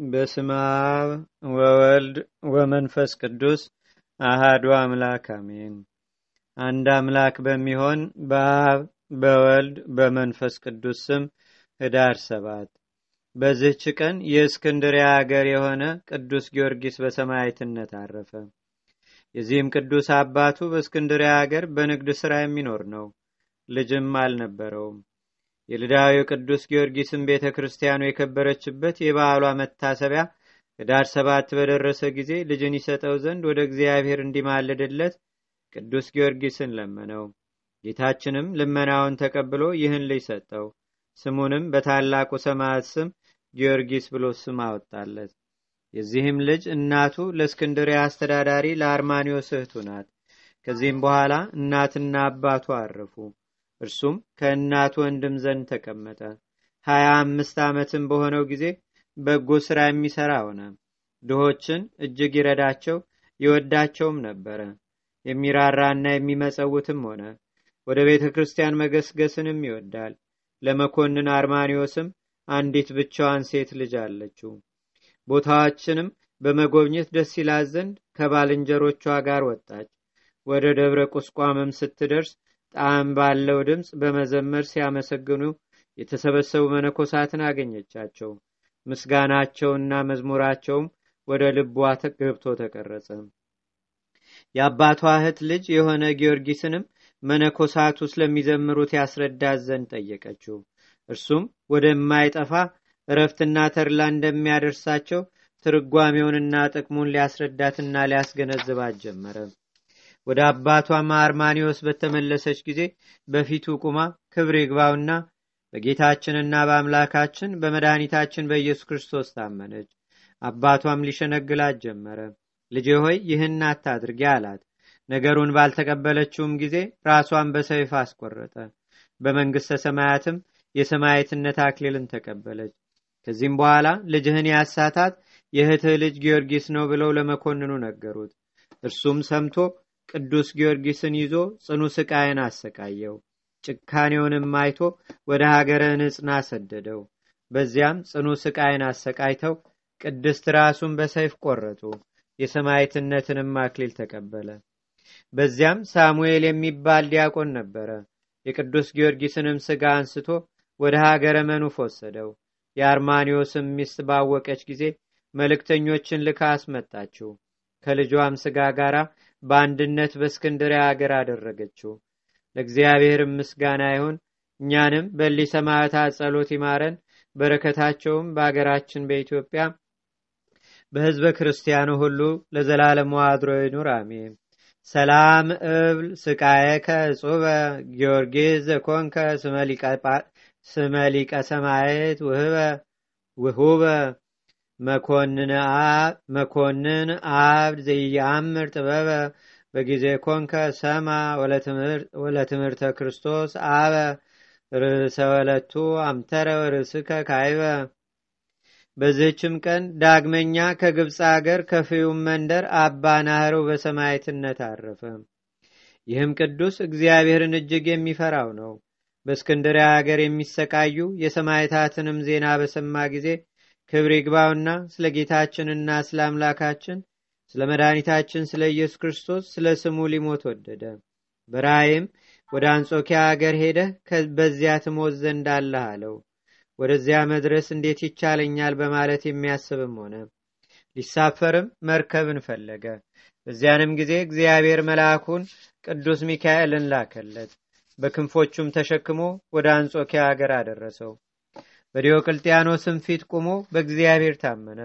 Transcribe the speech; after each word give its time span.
በስመ 0.00 0.50
አብ 0.90 1.10
ወወልድ 1.54 2.16
ወመንፈስ 2.50 3.10
ቅዱስ 3.20 3.62
አሃዱ 4.20 4.64
አምላክ 4.76 5.26
አሜን። 5.34 5.74
አንድ 6.56 6.86
አምላክ 6.94 7.36
በሚሆን 7.46 8.00
በአብ 8.30 8.80
በወልድ 9.20 9.76
በመንፈስ 9.96 10.54
ቅዱስ 10.64 11.00
ስም 11.06 11.24
ህዳር 11.80 12.16
ሰባት 12.24 12.70
በዚህች 13.36 13.84
ቀን 13.98 14.16
የእስክንድሪያ 14.30 15.06
አገር 15.18 15.48
የሆነ 15.50 15.82
ቅዱስ 16.10 16.48
ጊዮርጊስ 16.54 16.96
በሰማዕትነት 17.02 17.92
አረፈ። 18.00 18.32
የዚህም 19.34 19.72
ቅዱስ 19.74 20.08
አባቱ 20.16 20.70
በእስክንድሪያ 20.72 21.32
አገር 21.38 21.66
በንግድ 21.74 22.10
ሥራ 22.20 22.34
የሚኖር 22.40 22.84
ነው። 22.94 23.06
ልጅም 23.68 24.10
አልነበረውም። 24.22 24.98
የልዳዊው 25.70 26.24
ቅዱስ 26.30 26.62
ጊዮርጊስን 26.70 27.22
ቤተ 27.28 27.46
ክርስቲያኑ 27.56 28.00
የከበረችበት 28.06 28.96
የበዓሏ 29.02 29.44
መታሰቢያ 29.60 30.22
ህዳር 30.78 31.06
ሰባት 31.12 31.48
በደረሰ 31.56 32.02
ጊዜ 32.16 32.32
ልጅን 32.50 32.76
ይሰጠው 32.78 33.14
ዘንድ 33.24 33.42
ወደ 33.50 33.60
እግዚአብሔር 33.68 34.20
እንዲማልድለት 34.24 35.14
ቅዱስ 35.76 36.06
ጊዮርጊስን 36.14 36.70
ለመነው። 36.78 37.24
ጌታችንም 37.84 38.46
ልመናውን 38.60 39.18
ተቀብሎ 39.20 39.62
ይህን 39.80 40.04
ልጅ 40.10 40.22
ሰጠው። 40.28 40.66
ስሙንም 41.18 41.64
በታላቁ 41.72 42.30
ሰማዕት 42.44 42.86
ስም 42.92 43.08
ጊዮርጊስ 43.54 44.06
ብሎ 44.14 44.24
ስም 44.40 44.58
አወጣለት። 44.66 45.32
የዚህም 45.94 46.38
ልጅ 46.48 46.62
እናቱ 46.74 47.16
ለእስክንድርያ 47.38 47.98
አስተዳዳሪ 48.04 48.66
ለአርማኒዎስ 48.80 49.48
እህቱ 49.56 49.82
ናት። 49.86 50.08
ከዚህም 50.66 50.98
በኋላ 51.04 51.32
እናትና 51.56 52.14
አባቱ 52.28 52.66
አረፉ። 52.78 53.14
እርሱም 53.80 54.16
ከእናቱ 54.38 54.94
ወንድም 55.02 55.34
ዘንድ 55.38 55.64
ተቀመጠ። 55.70 56.20
ሀያ 56.86 57.06
አምስት 57.20 57.56
ዓመትም 57.66 58.04
በሆነው 58.10 58.42
ጊዜ 58.50 58.64
በጎ 59.16 59.58
ሥራ 59.66 59.78
የሚሠራ 59.86 60.32
ሆነ። 60.44 60.60
ድሆችን 61.22 61.82
እጅግ 62.04 62.34
ይረዳቸው 62.38 62.98
ይወዳቸውም 63.40 64.18
ነበረ። 64.26 64.60
የሚራራና 65.26 66.06
የሚመጸውትም 66.12 67.00
ሆነ። 67.08 67.22
ወደ 67.86 68.00
ቤተ 68.08 68.24
ክርስቲያን 68.34 68.78
መገስገስንም 68.80 69.60
ይወዳል። 69.66 70.12
ለመኮንን 70.62 71.28
አርማኒዎስም 71.36 72.08
አንዲት 72.48 72.88
ብቻዋን 72.96 73.42
ሴት 73.50 73.70
ልጅ 73.80 73.92
አለችው። 74.02 74.52
ቦታዎችንም 75.28 76.08
በመጎብኘት 76.40 77.08
ደስ 77.16 77.32
ይላት 77.40 77.66
ዘንድ 77.72 77.96
ከባልንጀሮቿ 78.18 79.04
ጋር 79.26 79.42
ወጣች። 79.48 79.88
ወደ 80.46 80.66
ደብረ 80.78 81.00
ቁስቋምም 81.14 81.70
ስትደርስ 81.78 82.30
ጣዕም 82.74 83.08
ባለው 83.16 83.58
ድምፅ 83.68 83.88
በመዘመር 84.00 84.64
ሲያመሰግኑ 84.70 85.42
የተሰበሰቡ 85.98 86.64
መነኮሳትን 86.74 87.42
አገኘቻቸው። 87.48 88.30
ምስጋናቸውና 88.86 89.92
መዝሙራቸውም 90.10 90.86
ወደ 91.28 91.42
ልቧ 91.56 91.76
ገብቶ 92.18 92.54
ተቀረጸ። 92.60 93.08
የአባቷ 94.54 95.00
እህት 95.16 95.38
ልጅ 95.50 95.64
የሆነ 95.70 96.04
ጊዮርጊስንም 96.20 96.84
መነኮሳቱ 97.22 97.98
ስለሚዘምሩት 98.12 98.92
ያስረዳት 98.98 99.58
ዘንድ 99.66 99.88
ጠየቀችው። 99.94 100.56
እርሱም 101.08 101.44
ወደማይጠፋ 101.72 102.52
እረፍትና 103.08 103.56
ተድላ 103.76 104.00
እንደሚያደርሳቸው 104.12 105.22
ትርጓሜውንና 105.66 106.54
ጥቅሙን 106.74 107.10
ሊያስረዳትና 107.14 108.04
ሊያስገነዝባት 108.10 108.94
ጀመረ። 109.02 109.36
ወደ 110.30 110.40
አባቷ 110.48 110.88
አርማኒዎስ 111.18 111.78
በተመለሰች 111.86 112.58
ጊዜ 112.66 112.80
በፊቱ 113.28 113.76
ቁማ 113.82 113.98
ክብር 114.34 114.56
ይግባውና 114.58 115.10
በጌታችንና 115.72 116.54
በአምላካችን 116.68 117.50
በመድኃኒታችን 117.60 118.48
በኢየሱስ 118.50 118.86
ክርስቶስ 118.88 119.28
ታመነች። 119.36 119.88
አባቷም 120.42 121.04
ሊሸነግላት 121.08 121.76
ጀመረ። 121.84 122.20
ልጄ 122.72 122.88
ሆይ 123.04 123.16
ይህን 123.30 123.58
አታድርጊ 123.70 124.22
አላት። 124.32 124.60
ነገሩን 125.08 125.54
ባልተቀበለችውም 125.56 126.52
ጊዜ 126.62 126.76
ራሷን 127.08 127.48
በሰይፍ 127.54 127.92
አስቆረጠ። 128.00 128.54
በመንግሥተ 129.20 129.78
ሰማያትም 129.84 130.36
የሰማዕትነት 130.74 131.58
አክሊልን 131.66 132.06
ተቀበለች። 132.12 132.72
ከዚህም 133.26 133.56
በኋላ 133.60 133.88
ልጅህን 134.12 134.46
ያሳታት 134.52 135.14
የእህትህ 135.52 135.94
ልጅ 136.02 136.14
ጊዮርጊስ 136.24 136.66
ነው 136.76 136.84
ብለው 136.92 137.10
ለመኮንኑ 137.16 137.72
ነገሩት። 137.86 138.32
እርሱም 138.82 139.18
ሰምቶ 139.28 139.56
ቅዱስ 140.10 140.48
ጊዮርጊስን 140.56 141.14
ይዞ 141.18 141.34
ጽኑ 141.64 141.82
ስቃይን 141.96 142.38
አሰቃየው። 142.44 143.16
ጭካኔውንም 143.64 144.54
አይቶ 144.60 144.78
ወደ 145.28 145.42
ሀገረ 145.52 145.82
ንጽና 146.00 146.30
ሰደደው። 146.48 147.00
በዚያም 147.50 147.98
ጽኑ 148.10 148.26
ስቃይን 148.42 148.82
አሰቃይተው 148.88 149.54
ቅድስት 150.00 150.44
ራሱን 150.56 150.92
በሰይፍ 150.98 151.32
ቆረጡ። 151.44 151.82
የሰማዕትነትንም 152.38 153.58
አክሊል 153.62 153.92
ተቀበለ። 153.98 154.48
በዚያም 155.32 155.80
ሳሙኤል 155.92 156.44
የሚባል 156.48 157.04
ዲያቆን 157.12 157.50
ነበረ። 157.58 157.90
የቅዱስ 158.46 158.88
ጊዮርጊስንም 158.96 159.58
ሥጋ 159.66 159.84
አንስቶ 159.98 160.28
ወደ 160.80 160.96
ሀገረ 161.04 161.36
መኑፍ 161.48 161.76
ወሰደው። 161.82 162.30
የአርማኒዎስም 162.76 163.66
ሚስት 163.78 163.98
ባወቀች 164.08 164.60
ጊዜ 164.70 164.82
መልእክተኞችን 165.34 166.24
ልካ 166.26 166.40
አስመጣችው። 166.54 167.30
ከልጇም 167.86 168.34
ሥጋ 168.42 168.58
ጋር 168.78 168.94
በአንድነት 169.42 170.12
በእስክንድርያ 170.20 170.80
አገር 170.88 171.12
አደረገችው። 171.18 171.92
ለእግዚአብሔርም 172.56 173.32
ምስጋና 173.38 173.82
ይሁን። 173.94 174.16
እኛንም 174.60 175.06
በሊ 175.18 175.38
ሰማዕታት 175.52 176.16
ጸሎት 176.18 176.50
ይማረን። 176.54 176.96
በረከታቸውም 177.36 178.26
በአገራችን 178.36 179.06
በኢትዮጵያ 179.10 179.62
በሕዝበ 180.92 181.26
ክርስቲያኑ 181.36 181.90
ሁሉ 182.02 182.20
ለዘላለሙ 182.54 183.12
አድሮ 183.26 183.50
ይኑር፣ 183.60 183.88
አሜን። 183.94 184.32
ሰላም 184.94 185.46
እብል 185.72 186.08
ስቃየከ 186.22 186.88
እጹበ 187.10 187.44
ጊዮርጊስ 187.92 188.62
ዘኮንከ 188.68 189.16
ስመሊቀ 190.66 191.32
ሰማየት 191.50 192.18
ውሁበ 193.38 193.82
መኮንን 196.30 197.10
አብድ 197.38 197.78
ዘያምር 197.86 198.68
ጥበበ 198.74 199.08
በጊዜ 199.74 200.04
ኮንከ 200.24 200.52
ሰማ 200.78 201.08
ወለትምህርተ 202.22 202.82
ክርስቶስ 202.98 203.52
አበ 203.72 203.94
ርእሰ 204.72 205.18
ወለቱ 205.32 205.72
አምተረ 206.04 206.48
ርእስከ 206.74 207.10
ካይበ። 207.28 207.62
በዚህችም 208.96 209.54
ቀን 209.64 209.82
ዳግመኛ 210.02 210.56
ከግብፅ 210.80 211.18
አገር 211.30 211.60
ከፍዩም 211.70 212.18
መንደር 212.26 212.64
አባ 212.80 213.04
ናህረው 213.26 213.62
በሰማዕትነት 213.68 214.58
አረፈ። 214.68 215.02
ይህም 216.08 216.30
ቅዱስ 216.40 216.76
እግዚአብሔርን 216.86 217.54
እጅግ 217.58 217.86
የሚፈራው 217.90 218.48
ነው። 218.60 218.72
በእስክንድርያ 219.26 219.86
አገር 219.96 220.20
የሚሰቃዩ 220.22 220.98
የሰማዕታትንም 221.22 222.18
ዜና 222.28 222.46
በሰማ 222.60 223.04
ጊዜ 223.14 223.26
ክብር 223.92 224.12
ይግባውና 224.14 224.68
ስለ 224.92 225.06
ጌታችንና 225.14 225.90
ስለ 226.08 226.18
አምላካችን 226.26 226.98
ስለ 227.54 227.62
መድኃኒታችን 227.70 228.42
ስለ 228.50 228.62
ኢየሱስ 228.72 228.98
ክርስቶስ 229.02 229.44
ስለ 229.54 229.68
ስሙ 229.80 230.06
ሊሞት 230.12 230.42
ወደደ። 230.50 230.82
በራእይም 231.50 232.04
ወደ 232.50 232.64
አንጾኪያ 232.74 233.20
አገር 233.30 233.54
ሄደህ 233.62 233.90
በዚያ 234.36 234.74
ትሞት 234.84 235.14
ዘንድ 235.22 235.46
አለህ 235.56 235.84
አለው። 235.90 236.14
ወደዚያ 236.78 237.18
መድረስ 237.32 237.66
እንዴት 237.74 238.00
ይቻለኛል 238.06 238.74
በማለት 238.80 239.22
የሚያስብም 239.26 239.96
ሆነ። 240.02 240.14
ሊሳፈርም 240.96 241.66
መርከብን 241.88 242.38
ፈለገ። 242.46 242.84
በዚያንም 243.46 243.92
ጊዜ 244.00 244.12
እግዚአብሔር 244.20 244.80
መልአኩን 244.88 245.42
ቅዱስ 245.84 246.22
ሚካኤልን 246.30 246.86
ላከለት። 246.92 247.52
በክንፎቹም 247.98 248.72
ተሸክሞ 248.76 249.20
ወደ 249.52 249.66
አንጾኪያ 249.76 250.22
አገር 250.30 250.52
አደረሰው። 250.58 251.12
በዲዮቅልጥያኖስም 251.94 252.98
ፊት 253.04 253.22
ቁሞ 253.32 253.46
በእግዚአብሔር 253.72 254.34
ታመነ። 254.42 254.80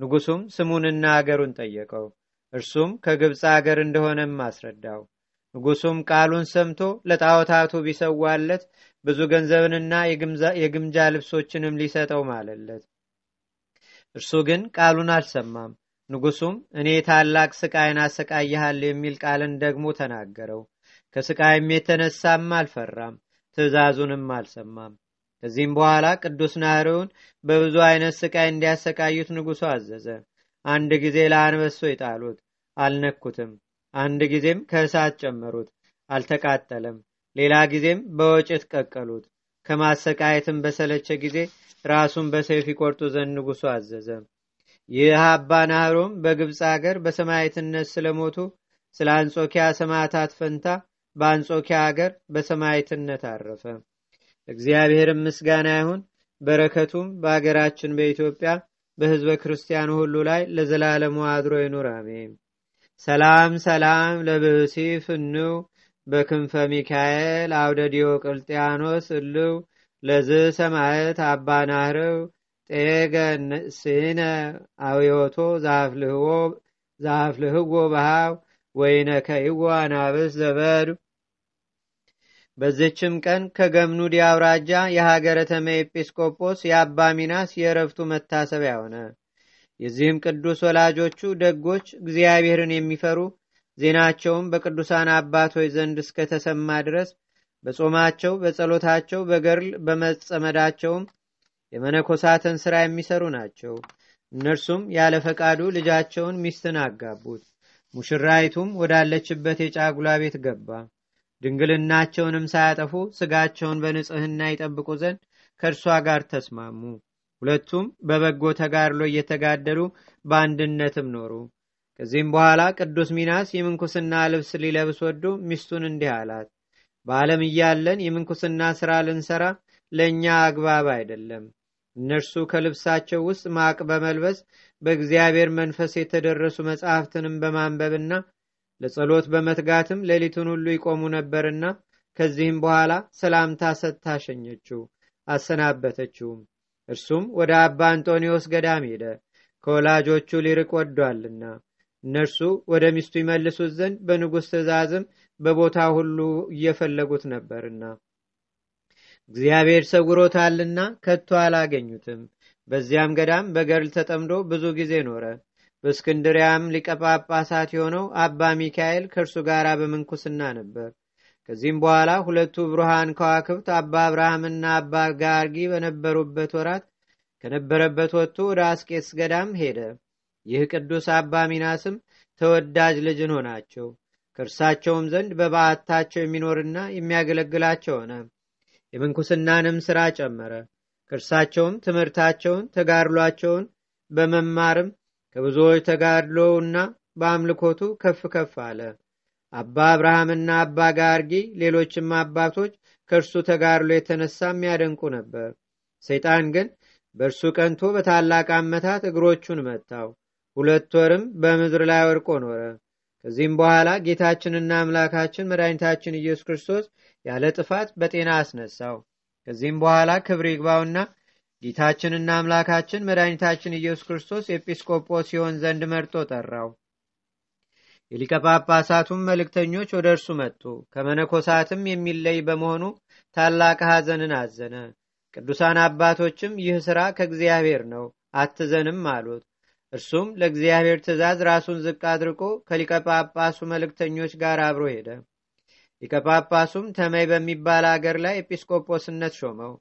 ንጉሱም 0.00 0.40
ስሙንና 0.54 1.04
አገሩን 1.18 1.52
ጠየቀው። 1.58 2.06
እርሱም 2.52 2.90
ከግብፅ 3.04 3.42
አገር 3.52 3.78
እንደሆነም 3.82 4.40
አስረዳው። 4.46 5.00
ንጉሱም 5.54 5.98
ቃሉን 6.10 6.46
ሰምቶ 6.50 6.80
ለጣዖታቱ 7.08 7.72
ቢሰዋለት 7.86 8.62
ብዙ 9.04 9.18
ገንዘብንና 9.32 9.94
የግምጃ 10.62 10.98
ልብሶችንም 11.14 11.78
ሊሰጠው 11.80 12.22
ማለለት። 12.30 12.82
እርሱ 14.16 14.32
ግን 14.48 14.62
ቃሉን 14.76 15.10
አልሰማም። 15.14 15.72
ንጉሱም 16.10 16.56
እኔ 16.74 16.88
ታላቅ 17.06 17.50
ስቃይን 17.58 17.98
አሰቃይሃል 18.04 18.80
የሚል 18.86 19.14
ቃልን 19.22 19.52
ደግሞ 19.62 19.84
ተናገረው። 20.00 20.62
ከስቃይም 21.16 21.68
የተነሳም 21.74 22.50
አልፈራም፣ 22.58 23.14
ትእዛዙንም 23.58 24.26
አልሰማም። 24.36 24.92
ከዚህም 25.42 25.72
በኋላ 25.74 26.06
ቅዱስ 26.22 26.52
ናህርውን 26.62 27.08
በብዙ 27.44 27.76
አይነት 27.86 28.14
ስቃይ 28.18 28.48
እንዲያሰቃዩት 28.50 29.30
ንጉሡ 29.36 29.60
አዘዘ። 29.70 30.06
አንድ 30.64 30.90
ጊዜ 31.04 31.18
ለአንበሶ 31.32 31.80
ይጣሉት፣ 31.90 32.38
አልነኩትም። 32.76 33.52
አንድ 33.94 34.20
ጊዜም 34.32 34.60
ከእሳት 34.70 35.14
ጨመሩት፣ 35.22 35.68
አልተቃጠለም። 36.10 36.96
ሌላ 37.36 37.54
ጊዜም 37.72 38.00
በወጭት 38.16 38.62
ቀቀሉት። 38.72 39.24
ከማሰቃየትም 39.66 40.56
በሰለቸ 40.64 41.08
ጊዜ 41.24 41.36
ራሱን 41.84 42.26
በሰይፍ 42.32 42.66
ይቆርጡ 42.72 43.00
ዘንድ 43.14 43.32
ንጉሡ 43.38 43.62
አዘዘ። 43.74 44.08
ይህ 44.88 45.20
አባ 45.26 45.50
ናህሮም 45.70 46.12
በግብፅ 46.24 46.60
አገር 46.70 46.96
በሰማዕትነት 47.04 47.86
ስለሞቱ 47.92 48.36
ስለ 48.96 49.08
አንጾኪያ 49.18 49.64
ሰማዕታት 49.78 50.32
ፈንታ 50.38 50.66
በአንጾኪያ 51.16 51.78
አገር 51.88 52.12
በሰማዕትነት 52.34 53.22
አረፈ። 53.30 53.64
እግዚአብሔርም 54.48 55.20
ምስጋና 55.26 55.68
ይሁን። 55.78 56.00
በረከቱም 56.40 57.08
በአገራችን 57.22 57.96
በኢትዮጵያ 57.98 58.52
በሕዝበ 58.98 59.30
ክርስቲያኑ 59.42 59.90
ሁሉ 60.00 60.14
ላይ 60.28 60.42
ለዘላለሙ 60.56 61.16
አድሮ 61.32 61.52
ይኑር፣ 61.62 61.86
አሜን። 61.92 62.30
ሰላም 63.06 63.52
ሰላም 63.64 64.16
ለብህሲ 64.26 64.74
ፍንው 65.04 65.54
በክንፈ 66.06 66.52
ሚካኤል 66.72 67.50
አውደ 67.60 67.80
ዲዮቅልጥያኖስ 67.94 69.06
እልው 69.18 69.54
ለዝ 70.02 70.28
ሰማዕት 70.58 71.18
አባ 71.28 71.48
ናህርው 71.70 72.18
ጤገ 72.70 73.14
ስነ 73.78 74.20
አውዮቶ 74.88 75.36
ዛፍልህዎ 77.00 77.74
በሃው 77.92 78.34
ወይነ 78.74 79.10
ከይዎ 79.26 79.62
አናብስ 79.78 80.32
ዘበዱ 80.38 80.88
በዝችም 82.58 83.14
ቀን 83.24 83.42
ከገምኑድ 83.56 84.14
አውራጃ 84.24 84.80
የሀገረ 84.94 85.38
ተመ 85.50 85.66
ኤጲስቆጶስ 85.78 86.58
የአባ 86.68 87.08
ሚናስ 87.18 87.50
የእረፍቱ 87.60 88.06
መታሰቢያ 88.10 88.74
ሆነ። 88.80 88.96
የዚህም 89.80 90.18
ቅዱስ 90.24 90.58
ወላጆቹ 90.66 91.20
ደጎች፣ 91.40 91.86
እግዚአብሔርን 92.00 92.72
የሚፈሩ 92.74 93.18
ዜናቸውም 93.78 94.50
በቅዱሳን 94.52 95.08
አባቶች 95.14 95.68
ዘንድ 95.76 95.98
እስከተሰማ 96.02 96.68
ድረስ 96.88 97.10
በጾማቸው፣ 97.64 98.32
በጸሎታቸው፣ 98.42 99.20
በገርል 99.28 99.68
በመጸመዳቸውም 99.86 101.04
የመነኮሳትን 101.72 102.56
ሥራ 102.62 102.74
የሚሰሩ 102.82 103.22
ናቸው። 103.36 103.74
እነርሱም 104.32 104.82
ያለ 104.94 105.14
ፈቃዱ 105.24 105.60
ልጃቸውን 105.76 106.40
ሚስትን 106.44 106.76
አጋቡት። 106.84 107.44
ሙሽራይቱም 107.94 108.68
ወዳለችበት 108.80 109.58
የጫጉላ 109.62 110.10
ቤት 110.22 110.36
ገባ። 110.44 110.68
ድንግልናቸውንም 111.42 112.44
ሳያጠፉ 112.52 112.92
ስጋቸውን 113.18 113.80
በንጽህና 113.84 114.50
ይጠብቁ 114.50 114.88
ዘንድ 115.02 115.18
ከእርሷ 115.60 115.94
ጋር 116.06 116.22
ተስማሙ። 116.30 116.80
ሁለቱም 117.42 117.86
በበጎ 118.08 118.42
ተጋድሎ 118.58 119.02
እየተጋደሉ 119.08 119.80
በአንድነትም 120.24 121.08
ኖሩ። 121.14 121.32
ከዚህም 122.00 122.28
በኋላ 122.34 122.60
ቅዱስ 122.78 123.08
ሚናስ 123.16 123.48
የምንኩስና 123.54 124.12
ልብስ 124.32 124.50
ሊለብስ 124.62 124.98
ወዶ 125.06 125.24
ሚስቱን 125.48 125.84
እንዲህ 125.88 126.10
አላት። 126.14 126.48
በዓለም 127.06 127.42
እያለን 127.46 127.98
የምንኩስና 128.04 128.62
ሥራ 128.80 128.92
ልንሰራ 129.06 129.44
ለእኛ 129.92 130.24
አግባብ 130.44 130.86
አይደለም። 130.94 131.44
እነርሱ 131.96 132.32
ከልብሳቸው 132.50 133.20
ውስጥ 133.28 133.44
ማቅ 133.56 133.78
በመልበስ 133.88 134.38
በእግዚአብሔር 134.82 135.48
መንፈስ 135.58 135.92
የተደረሱ 135.98 136.56
መጻሕፍትንም 136.68 137.34
በማንበብና 137.42 138.12
ለጸሎት 138.82 139.26
በመትጋትም 139.32 140.00
ሌሊቱን 140.10 140.48
ሁሉ 140.52 140.66
ይቆሙ 140.74 141.02
ነበርና 141.14 141.64
ከዚህም 142.18 142.56
በኋላ 142.62 142.92
ሰላምታ 143.20 143.62
ሰጥታ 143.80 144.06
ሸኘችው፣ 144.24 144.80
አሰናበተችውም። 145.28 146.40
እርሱም 146.88 147.24
ወደ 147.38 147.52
አባ 147.60 147.80
አንጦኒዎስ 147.92 148.46
ገዳም 148.52 148.84
ሄደ፣ 148.90 149.04
ከወላጆቹ 149.64 150.40
ሊርቅ 150.46 150.70
ወዷልና። 150.78 151.42
እነርሱ 152.04 152.38
ወደ 152.72 152.84
ሚስቱ 152.94 153.14
ይመልሱት 153.20 153.72
ዘንድ 153.78 153.98
በንጉሥ 154.06 154.46
ትእዛዝም 154.52 155.04
በቦታ 155.40 155.78
ሁሉ 155.96 156.18
እየፈለጉት 156.54 157.24
ነበርና 157.32 157.82
እግዚአብሔር 159.30 159.84
ሰውሮታልና 159.90 160.78
ከቶ 161.04 161.28
አላገኙትም። 161.42 162.20
በዚያም 162.68 163.14
ገዳም 163.18 163.46
በገርል 163.54 163.88
ተጠምዶ 163.96 164.32
ብዙ 164.50 164.64
ጊዜ 164.78 164.92
ኖረ። 165.08 165.24
በእስክንድሪያም 165.84 166.64
ሊቀ 166.74 166.88
ጳጳሳት 167.02 167.70
የሆነው 167.74 168.04
አባ 168.24 168.50
ሚካኤል 168.58 169.04
ከእርሱ 169.12 169.36
ጋር 169.48 169.66
በምንኩስና 169.80 170.40
ነበር። 170.58 170.90
ከዚህም 171.48 171.78
በኋላ 171.82 172.10
ሁለቱ 172.26 172.56
ብሩሃን 172.70 173.10
ከዋክብት 173.18 173.68
አባ 173.78 173.94
አብርሃምና 174.04 174.64
አባ 174.76 174.92
ጋርጊ 175.22 175.56
በነበሩበት 175.72 176.52
ወራት 176.58 176.84
ከነበረበት 177.44 178.12
ወጥቶ 178.18 178.38
ወደ 178.50 178.60
አስቄስ 178.68 179.08
ገዳም 179.18 179.50
ሄደ። 179.60 179.78
ይህ 180.46 180.62
ቅዱስ 180.72 181.06
አባ 181.16 181.42
ሚናስም 181.50 181.96
ተወዳጅ 182.40 182.96
ልጅን 183.06 183.34
ሆናቸው። 183.36 183.88
ከእርሳቸውም 184.38 185.06
ዘንድ 185.12 185.32
በበዓታቸው 185.38 186.20
የሚኖርና 186.22 186.78
የሚያገለግላቸው 186.96 187.94
ሆነ። 187.98 188.12
የምንኩስናንም 188.94 189.76
ሥራ 189.86 189.98
ጨመረ። 190.18 190.52
ከእርሳቸውም 191.12 191.74
ትምህርታቸውን፣ 191.84 192.64
ተጋድሏቸውን 192.74 193.64
በመማርም 194.10 194.88
ከብዙዎች 195.36 195.80
ተጋድሎውና 195.88 196.76
በአምልኮቱ 197.16 197.80
ከፍ 198.02 198.20
ከፍ 198.34 198.54
አለ። 198.66 198.80
አባ 199.52 199.76
አብርሃምና 199.94 200.50
አባ 200.62 200.78
ጋርጊ 200.98 201.32
ሌሎችም 201.60 202.10
አባቶች 202.20 202.72
ከእርሱ 203.10 203.32
ተጋድሎ 203.48 203.90
የተነሳ 203.94 204.38
የሚያደንቁ 204.50 205.00
ነበር። 205.16 205.48
ሰይጣን 206.04 206.46
ግን 206.54 206.68
በእርሱ 207.14 207.40
ቀንቶ 207.56 207.90
በታላቅ 207.94 208.48
አመታት 208.58 209.02
እግሮቹን 209.08 209.60
መታው። 209.66 210.08
ሁለት 210.56 210.92
ወርም 210.98 211.24
በምድር 211.42 211.82
ላይ 211.90 212.02
ወድቆ 212.08 212.28
ኖረ። 212.44 212.60
ከዚህም 213.24 213.54
በኋላ 213.58 213.88
ጌታችንና 214.06 214.72
አምላካችን 214.82 215.48
መድኃኒታችን 215.50 216.18
ኢየሱስ 216.20 216.46
ክርስቶስ 216.48 216.86
ያለ 217.24 217.44
ጥፋት 217.58 217.88
በጤና 218.00 218.30
አስነሳው። 218.38 218.96
ከዚህም 219.46 219.76
በኋላ 219.82 220.10
ክብር 220.26 220.46
ይግባውና 220.50 220.96
ጌታችንና 221.62 222.30
አምላካችን 222.38 223.04
መድኃኒታችን 223.08 223.76
ኢየሱስ 223.76 224.04
ክርስቶስ 224.06 224.44
ኤጲስቆጶስ 224.54 225.26
ሲሆን 225.28 225.54
ዘንድ 225.62 225.82
መርጦ 225.92 226.14
ጠራው። 226.30 226.70
የሊቀ 228.12 228.32
ጳጳሳቱም 228.44 229.20
መልእክተኞች 229.28 229.90
ወደ 229.96 230.08
እርሱ 230.14 230.26
መጡ። 230.40 230.62
ከመነኮሳትም 230.94 231.82
የሚለይ 231.90 232.38
በመሆኑ 232.48 232.82
ታላቅ 233.36 233.78
ሐዘንን 233.90 234.32
አዘነ። 234.40 234.74
ቅዱሳን 235.36 235.78
አባቶችም 235.84 236.58
ይህ 236.64 236.78
ሥራ 236.86 236.98
ከእግዚአብሔር 237.16 237.84
ነው፣ 237.92 238.04
አትዘንም 238.36 239.00
አሉት። 239.12 239.44
እርሱም 239.92 240.28
ለእግዚአብሔር 240.40 240.98
ትእዛዝ 241.06 241.38
ራሱን 241.48 241.78
ዝቅ 241.86 242.02
አድርጎ 242.12 242.40
ከሊቀ 242.68 242.92
ጳጳሱ 243.06 243.58
መልእክተኞች 243.72 244.34
ጋር 244.42 244.60
አብሮ 244.66 244.84
ሄደ። 244.94 245.08
ሊቀ 246.02 246.14
ጳጳሱም 246.26 246.86
ተመይ 246.96 247.26
በሚባል 247.30 247.86
አገር 247.90 248.18
ላይ 248.24 248.36
ኤጲስቆጶስነት 248.42 249.34
ሾመው። 249.40 249.72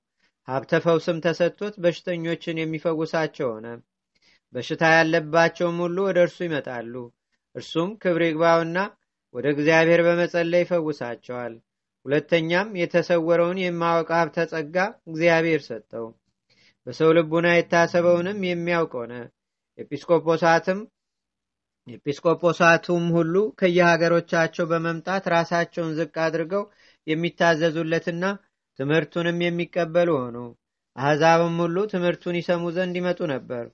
ሀብተ 0.51 0.79
ፈውስም 0.83 1.17
ተሰጥቶት 1.25 1.75
በሽተኞችን 1.83 2.61
የሚፈውሳቸው 2.61 3.47
ሆነ። 3.53 3.67
በሽታ 4.53 4.83
ያለባቸውም 4.93 5.77
ሁሉ 5.83 5.97
ወደ 6.07 6.19
እርሱ 6.25 6.37
ይመጣሉ። 6.47 6.93
እርሱም 7.55 7.89
ክብር 8.01 8.23
ይግባውና 8.25 8.77
ወደ 9.35 9.45
እግዚአብሔር 9.53 10.01
በመጸለይ 10.07 10.63
ይፈውሳቸዋል። 10.65 11.53
ሁለተኛም 12.05 12.69
የተሰወረውን 12.79 13.59
የማወቅ 13.61 14.09
ሀብተ 14.17 14.45
ጸጋ 14.51 14.75
እግዚአብሔር 15.07 15.61
ሰጠው። 15.67 16.05
በሰው 16.87 17.09
ልቡና 17.17 17.47
የታሰበውንም 17.53 18.39
የሚያውቅ 18.47 18.93
ሆነ። 19.01 19.13
ኤጲስቆጶሳትም 19.77 20.79
ኤጲስቆጶሳቱም 21.87 23.05
ሁሉ 23.15 23.35
ከየሀገሮቻቸው 23.59 24.65
በመምጣት 24.71 25.23
ራሳቸውን 25.33 25.95
ዝቅ 25.99 26.15
አድርገው 26.25 26.63
የሚታዘዙለትና 27.07 28.23
ትምህርቱንም 28.79 29.37
የሚቀበሉ 29.43 30.09
ሆኑ። 30.19 30.37
አሕዛብም 30.95 31.57
ሁሉ 31.63 31.77
ትምህርቱን 31.91 32.37
ይሰሙ 32.39 32.63
ዘንድ 32.75 32.95
ይመጡ 32.99 33.19
ነበር። 33.33 33.65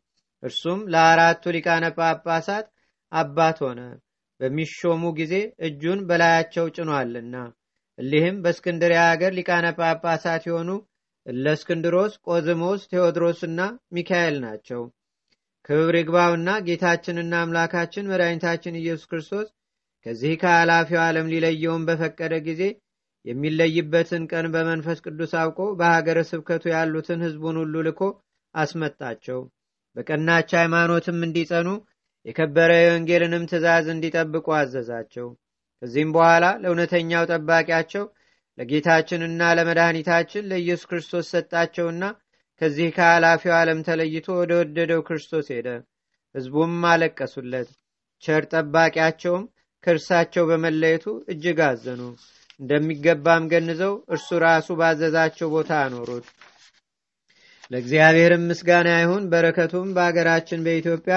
እርሱም 0.43 0.79
ለአራቱ 0.93 1.43
ሊቃነ 1.55 1.85
ጳጳሳት 1.97 2.65
አባት 3.11 3.57
ሆነ። 3.65 3.79
በሚሾሙ 4.39 5.03
ጊዜ 5.19 5.33
እጁን 5.67 5.99
በላያቸው 6.09 6.65
ጭኗልና። 6.75 7.35
እሊህም 7.97 8.35
በእስክንድሪያ 8.43 9.01
አገር 9.11 9.31
ሊቃነ 9.37 9.67
ጳጳሳት 9.79 10.43
የሆኑ 10.47 10.69
እለ 11.25 11.45
እስክንድሮስ፣ 11.57 12.13
ቆዝሞስ፣ 12.27 12.81
ቴዎድሮስና 12.91 13.61
ሚካኤል 13.95 14.35
ናቸው። 14.43 14.81
ክብር 15.69 15.95
ይግባውና 15.99 16.49
ጌታችንና 16.67 17.33
አምላካችን 17.43 18.09
መድኃኒታችን 18.11 18.77
ኢየሱስ 18.81 19.07
ክርስቶስ 19.11 19.47
ከዚህ 20.05 20.33
ከኃላፊው 20.41 20.99
ዓለም 21.05 21.31
ሊለየውን 21.33 21.83
በፈቀደ 21.87 22.33
ጊዜ 22.45 22.61
የሚለይበትን 23.27 24.23
ቀን 24.31 24.45
በመንፈስ 24.53 24.99
ቅዱስ 25.05 25.31
አውቆ 25.41 25.59
በሀገረ 25.79 26.19
ስብከቱ 26.29 26.63
ያሉትን 26.73 27.23
ሕዝቡን 27.25 27.57
ሁሉ 27.61 27.75
ልኮ 27.87 28.01
አስመጣቸው። 28.55 29.39
በቀናች 29.95 30.49
ሃይማኖትም 30.59 31.19
እንዲጸኑ 31.25 31.69
የከበረ 32.25 32.71
የወንጌልንም 32.79 33.43
ትእዛዝ 33.51 33.85
እንዲጠብቁ 33.93 34.47
አዘዛቸው። 34.57 35.27
ከዚህም 35.81 36.13
በኋላ 36.15 36.45
ለእውነተኛው 36.61 37.27
ጠባቂያቸው 37.31 38.05
ለጌታችንና 38.57 39.41
ለመድኃኒታችን 39.57 40.47
ለኢየሱስ 40.51 40.87
ክርስቶስ 40.91 41.25
ሰጣቸውና 41.33 42.03
ከዚህ 42.61 42.87
ከኃላፊው 42.95 43.53
ዓለም 43.57 43.79
ተለይቶ 43.87 44.27
ወደ 44.39 44.51
ወደደው 44.61 45.01
ክርስቶስ 45.07 45.47
ሄደ። 45.55 45.67
ሕዝቡም 46.35 46.73
አለቀሱለት። 46.91 47.69
ቸር 48.23 48.43
ጠባቂያቸውም 48.53 49.43
ከእርሳቸው 49.83 50.43
በመለየቱ 50.49 51.05
እጅግ 51.33 51.59
አዘኑ። 51.67 52.01
እንደሚገባም 52.59 53.43
ገንዘው 53.51 53.93
እርሱ 54.13 54.29
ራሱ 54.43 54.67
ባዘዛቸው 54.79 55.49
ቦታ 55.55 55.71
አኖሩት። 55.83 56.27
ለእግዚአብሔርም 57.71 58.43
ምስጋና 58.49 58.89
ይሁን። 58.97 59.23
በረከቱም 59.31 59.87
በአገራችን 59.95 60.63
በኢትዮጵያ 60.65 61.15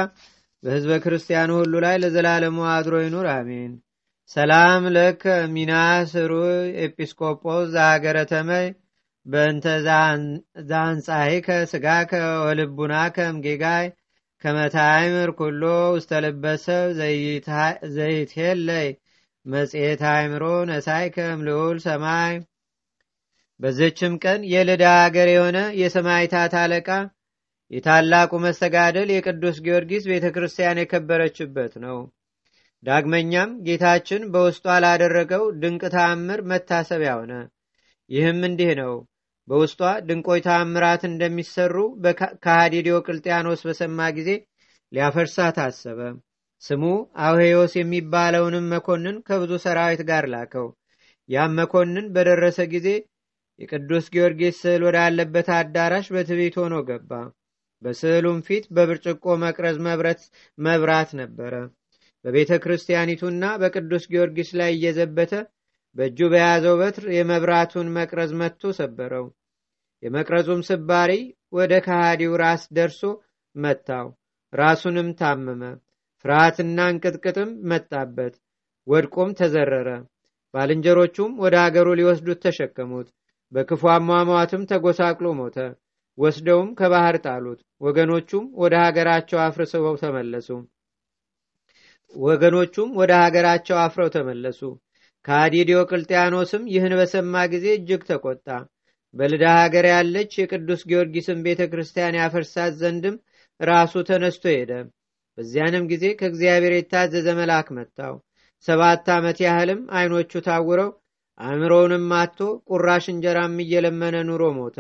በሕዝበ 0.62 0.92
ክርስቲያኑ 1.04 1.50
ሁሉ 1.60 1.74
ላይ 1.84 1.96
ለዘላለሙ 2.02 2.58
አድሮ 2.72 2.94
ይኑር፣ 3.04 3.28
አሜን። 3.34 3.72
ሰላም 4.30 4.82
ለከ 4.94 5.22
ሚናስ 5.54 6.12
ሩይ 6.30 6.56
ኤጲስቆጶስ 6.84 7.64
ዘሀገረ 7.72 8.18
ተመይ 8.32 8.66
በእንተ 9.26 9.64
ዛንጻሂከ 10.70 11.48
ስጋከ 11.72 12.12
ወልቡናከ 12.44 13.16
እምጌጋይ 13.32 13.86
ከመታይምር 14.44 15.30
ኩሎ 15.38 15.62
ውስተ 15.94 16.20
ልበሰብ 16.24 16.86
ዘይትሄለይ 17.96 18.88
መጽሔት 19.46 20.02
አእምሮ 20.08 20.44
ነሳይከ 20.68 21.16
እምልዑል 21.32 21.78
ሰማይ 21.84 22.34
በዝችም 23.60 24.14
ቀን 24.22 24.40
የልዳ 24.50 24.84
አገር 25.00 25.28
የሆነ 25.30 25.58
የሰማይታት 25.80 26.52
አለቃ 26.60 26.88
የታላቁ 27.70 28.32
መስተጋደል 28.44 29.08
የቅዱስ 29.12 29.58
ጊዮርጊስ 29.64 30.04
ቤተ 30.10 30.26
ክርስቲያን 30.34 30.80
የከበረችበት 30.80 31.72
ነው። 31.84 31.98
ዳግመኛም 32.82 33.50
ጌታችን 33.66 34.22
በውስጧ 34.32 34.66
ላደረገው 34.84 35.44
ድንቅ 35.62 35.82
ተአምር 35.94 36.40
መታሰቢያ 36.50 37.12
ሆነ። 37.18 37.32
ይህም 38.10 38.40
እንዲህ 38.48 38.70
ነው። 38.80 38.94
በውስጧ 39.48 39.80
ድንቆይ 40.08 40.40
ተአምራት 40.46 41.02
እንደሚሰሩ 41.08 41.76
ከሃዲ 42.44 42.74
ዲዮቅልጥያኖስ 42.86 43.62
በሰማ 43.68 44.08
ጊዜ 44.18 44.30
ሊያፈርሳት 44.92 45.56
አሰበ። 45.64 46.00
ስሙ 46.62 46.82
አውሄዮስ 47.24 47.72
የሚባለውንም 47.76 48.66
መኮንን 48.72 49.16
ከብዙ 49.28 49.52
ሰራዊት 49.64 50.02
ጋር 50.10 50.24
ላከው። 50.32 50.66
ያም 51.28 51.52
መኮንን 51.58 52.06
በደረሰ 52.14 52.58
ጊዜ 52.72 52.88
የቅዱስ 53.58 54.06
ጊዮርጊስ 54.12 54.58
ስዕል 54.62 54.82
ወዳለበት 54.86 55.48
አዳራሽ 55.56 56.06
በትቤት 56.14 56.54
ሆኖ 56.60 56.74
ገባ። 56.88 57.10
በስዕሉም 57.82 58.38
ፊት 58.46 58.64
በብርጭቆ 58.76 59.34
መቅረዝ 59.42 59.76
መብራት 60.58 61.10
ነበረ። 61.20 61.54
በቤተ 62.24 62.52
ክርስቲያኒቱና 62.64 63.44
በቅዱስ 63.60 64.04
ጊዮርጊስ 64.10 64.50
ላይ 64.60 64.70
እየዘበተ 64.74 65.32
በእጁ 65.96 66.18
በያዘው 66.32 66.74
በትር 66.80 67.04
የመብራቱን 67.14 67.88
መቅረዝ 67.96 68.32
መጥቶ 68.40 68.72
ሰበረው። 68.78 69.26
የመቅረዙም 70.02 70.60
ስባሪ 70.68 71.12
ወደ 71.52 71.72
ከሃዲው 71.86 72.34
ራስ 72.42 72.62
ደርሶ 72.76 73.00
መታው። 73.56 74.08
ራሱንም 74.52 75.08
ታመመ። 75.18 75.62
ፍርሃትና 76.24 76.78
እንቅጥቅጥም 76.92 77.50
መጣበት። 77.70 78.34
ወድቆም 78.86 79.30
ተዘረረ። 79.38 79.88
ባልንጀሮቹም 80.54 81.32
ወደ 81.42 81.54
አገሩ 81.64 81.88
ሊወስዱት 81.98 82.40
ተሸከሙት። 82.44 83.08
በክፉ 83.52 83.82
አሟሟትም 83.94 84.62
ተጎሳቅሎ 84.70 85.26
ሞተ። 85.38 85.56
ወስደውም 86.18 86.68
ከባህር 86.78 87.16
ጣሉት። 87.24 87.60
ወገኖቹም 87.84 88.44
ወደ 88.62 88.74
ሀገራቸው 88.84 89.38
አፍርሰው 89.44 89.94
ተመለሱ። 90.02 90.48
ወገኖቹም 92.14 92.88
ወደ 93.00 93.12
ሀገራቸው 93.22 93.76
አፍረው 93.82 94.08
ተመለሱ። 94.14 94.60
ከሃዲ 95.24 95.54
ዲዮቅልጥያኖስም 95.68 96.62
ይህን 96.72 96.94
በሰማ 96.98 97.34
ጊዜ 97.52 97.66
እጅግ 97.76 98.02
ተቆጣ። 98.10 98.46
በልዳ 99.14 99.44
ሀገር 99.60 99.84
ያለች 99.92 100.32
የቅዱስ 100.38 100.82
ጊዮርጊስን 100.90 101.38
ቤተ 101.46 101.62
ክርስቲያን 101.72 102.18
ያፈርሳት 102.20 102.72
ዘንድም 102.80 103.16
ራሱ 103.60 104.02
ተነስቶ 104.08 104.44
ሄደ። 104.54 104.72
በዚያንም 105.40 105.84
ጊዜ 105.90 106.06
ከእግዚአብሔር 106.16 106.72
የታዘዘ 106.74 107.28
መልአክ 107.38 107.68
መታው። 107.76 108.14
ሰባት 108.64 109.06
ዓመት 109.14 109.38
ያህልም 109.44 109.78
አይኖቹ 109.98 110.32
ታውረው 110.46 110.90
አእምሮውንም 111.40 112.08
አጥቶ 112.16 112.40
ቁራሽ 112.68 113.04
እንጀራም 113.12 113.54
እየለመነ 113.64 114.16
ኑሮ 114.28 114.42
ሞተ። 114.56 114.76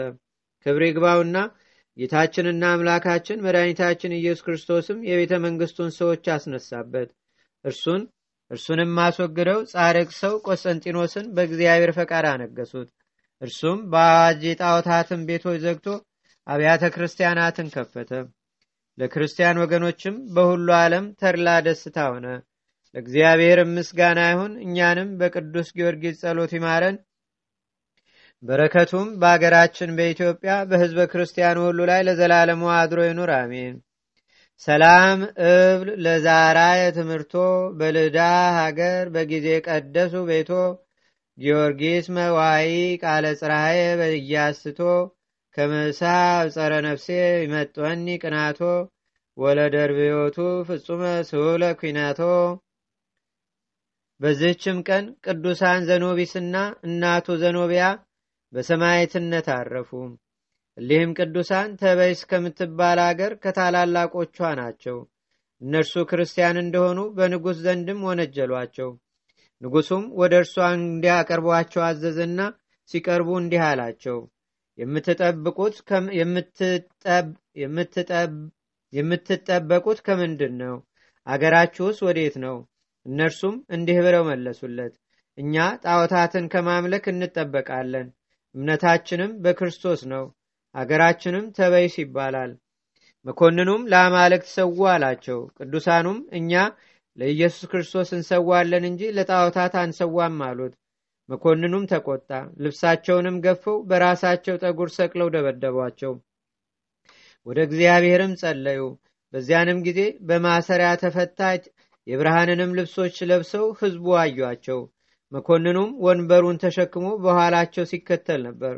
ክብር 0.66 0.82
ይግባውና 0.86 1.36
ጌታችንና 1.96 2.64
አምላካችን 2.72 3.42
መድኃኒታችን 3.44 4.16
ኢየሱስ 4.18 4.44
ክርስቶስም 4.46 4.98
የቤተ 5.08 5.38
መንግስቱን 5.46 5.90
ሰዎች 5.98 6.26
አስነሳበት። 6.34 7.08
እርሱን 7.64 8.02
እርሱንም 8.50 8.92
አስወግደው 9.04 9.60
ጻድቅ 9.72 10.10
ሰው 10.20 10.34
ቆስጠንጢኖስን 10.46 11.26
በእግዚአብሔር 11.34 11.92
ፈቃድ 11.98 12.28
አነገሱት። 12.30 12.90
እርሱም 13.42 13.78
በአዋጅ 13.92 14.42
የጣዖታትን 14.48 15.22
ቤቶች 15.28 15.58
ዘግቶ 15.64 15.88
አብያተ 16.46 16.84
ክርስቲያናትን 16.94 17.70
ከፈተ። 17.74 18.12
ለክርስቲያን 18.98 19.60
ወገኖችም 19.62 20.14
በሁሉ 20.34 20.68
ዓለም 20.78 21.04
ተድላ 21.20 21.48
ደስታ 21.66 21.98
ሆነ። 22.10 22.26
ለእግዚአብሔር 22.94 23.58
ምስጋና 23.70 24.20
ይሁን። 24.30 24.52
እኛንም 24.64 25.10
በቅዱስ 25.20 25.68
ጊዮርጊስ 25.76 26.16
ጸሎት 26.22 26.52
ይማረን። 26.56 26.96
በረከቱም 28.42 29.08
በአገራችን 29.20 29.90
በኢትዮጵያ 29.96 30.52
በሕዝበ 30.68 31.00
ክርስቲያኑ 31.12 31.58
ሁሉ 31.66 31.80
ላይ 31.90 32.00
ለዘላለሙ 32.06 32.62
አድሮ 32.76 33.00
ይኑር፣ 33.06 33.30
አሜን። 33.36 33.74
ሰላም 34.62 35.18
እብል 35.48 35.88
ለዛራ 36.04 36.58
የትምህርቶ 36.78 37.34
በልዳ 37.78 38.18
ሀገር 38.58 39.04
በጊዜ 39.14 39.46
ቀደሱ 39.68 40.14
ቤቶ 40.28 40.50
ጊዮርጊስ 41.38 42.06
መዋይ 42.16 42.70
ቃለ 43.02 43.26
ጽራዬ 43.40 43.78
በእያስቶ 44.00 44.80
ከመሳብ 45.56 46.44
ጸረ 46.54 46.72
ነፍሴ 46.86 47.06
ይመጥወኒ 47.42 48.06
ቅናቶ 48.22 48.60
ወለደርብዮቱ 49.36 50.36
ፍጹመ 50.68 51.02
ስሁለ 51.28 51.62
ኩናቶ 51.80 52.20
በዚህችም 54.20 54.78
ቀን 54.88 55.04
ቅዱሳን 55.24 55.84
ዘኖቢስና 55.88 56.56
እናቱ 56.86 57.36
ዘኖቢያ 57.42 57.84
በሰማዕትነት 58.52 59.46
አረፉ። 59.54 59.90
እሊህም 60.78 61.10
ቅዱሳን 61.18 61.70
ተበይስ 61.80 62.20
ከምትባል 62.30 62.98
አገር 63.06 63.32
ከታላላቆቿ 63.42 64.36
ናቸው። 64.60 64.98
እነርሱ 65.62 65.94
ክርስቲያን 66.10 66.58
እንደሆኑ 66.62 67.00
በንጉሥ 67.16 67.56
ዘንድም 67.64 68.00
ወነጀሏቸው። 68.08 68.90
ንጉሡም 69.62 70.04
ወደ 70.20 70.34
እርሷ 70.42 70.54
እንዲያቀርቧቸው 70.76 71.82
አዘዘና 71.88 72.38
ሲቀርቡ 72.88 73.30
እንዲህ 73.40 73.62
አላቸው። 73.66 74.18
የምትጠበቁት 78.92 79.98
ከምንድን 80.06 80.54
ነው? 80.62 80.76
አገራችሁስ 81.26 81.98
ወዴት 82.06 82.36
ነው? 82.44 82.56
እነርሱም 83.06 83.56
እንዲህ 83.70 83.98
ብለው 84.06 84.22
መለሱለት። 84.28 84.94
እኛ 85.38 85.54
ጣዖታትን 85.84 86.44
ከማምለክ 86.52 87.04
እንጠበቃለን። 87.12 88.08
እምነታችንም 88.54 89.32
በክርስቶስ 89.42 90.00
ነው። 90.12 90.24
አገራችንም 90.74 91.46
ተበይስ 91.56 91.94
ይባላል። 92.02 92.52
መኮንኑም 93.26 93.82
ለአማልክት 93.92 94.48
ሰዉ 94.56 94.78
አላቸው። 94.92 95.40
ቅዱሳኑም 95.58 96.18
እኛ 96.32 96.52
ለኢየሱስ 97.18 97.64
ክርስቶስ 97.72 98.08
እንሰዋለን 98.12 98.84
እንጂ 98.90 99.02
ለጣዖታት 99.16 99.74
አንሰዋም 99.76 100.38
አሉት። 100.42 100.74
መኮንኑም 101.30 101.84
ተቆጣ። 101.90 102.30
ልብሳቸውንም 102.62 103.36
ገፈው 103.44 103.76
በራሳቸው 103.90 104.54
ጠጉር 104.62 104.88
ሰቅለው 104.96 105.28
ደበደቧቸው። 105.34 106.12
ወደ 107.46 107.58
እግዚአብሔርም 107.68 108.32
ጸለዩ። 108.40 108.80
በዚያንም 109.32 109.78
ጊዜ 109.86 110.00
በማሰሪያ 110.28 110.88
ተፈታች። 111.02 111.64
የብርሃንንም 112.06 112.70
ልብሶች 112.78 113.16
ለብሰው 113.30 113.66
ሕዝቡ 113.80 114.06
አዩአቸው። 114.20 114.80
መኮንኑም 115.32 115.90
ወንበሩን 116.04 116.56
ተሸክሞ 116.62 117.06
በኋላቸው 117.24 117.84
ሲከተል 117.90 118.40
ነበር። 118.48 118.74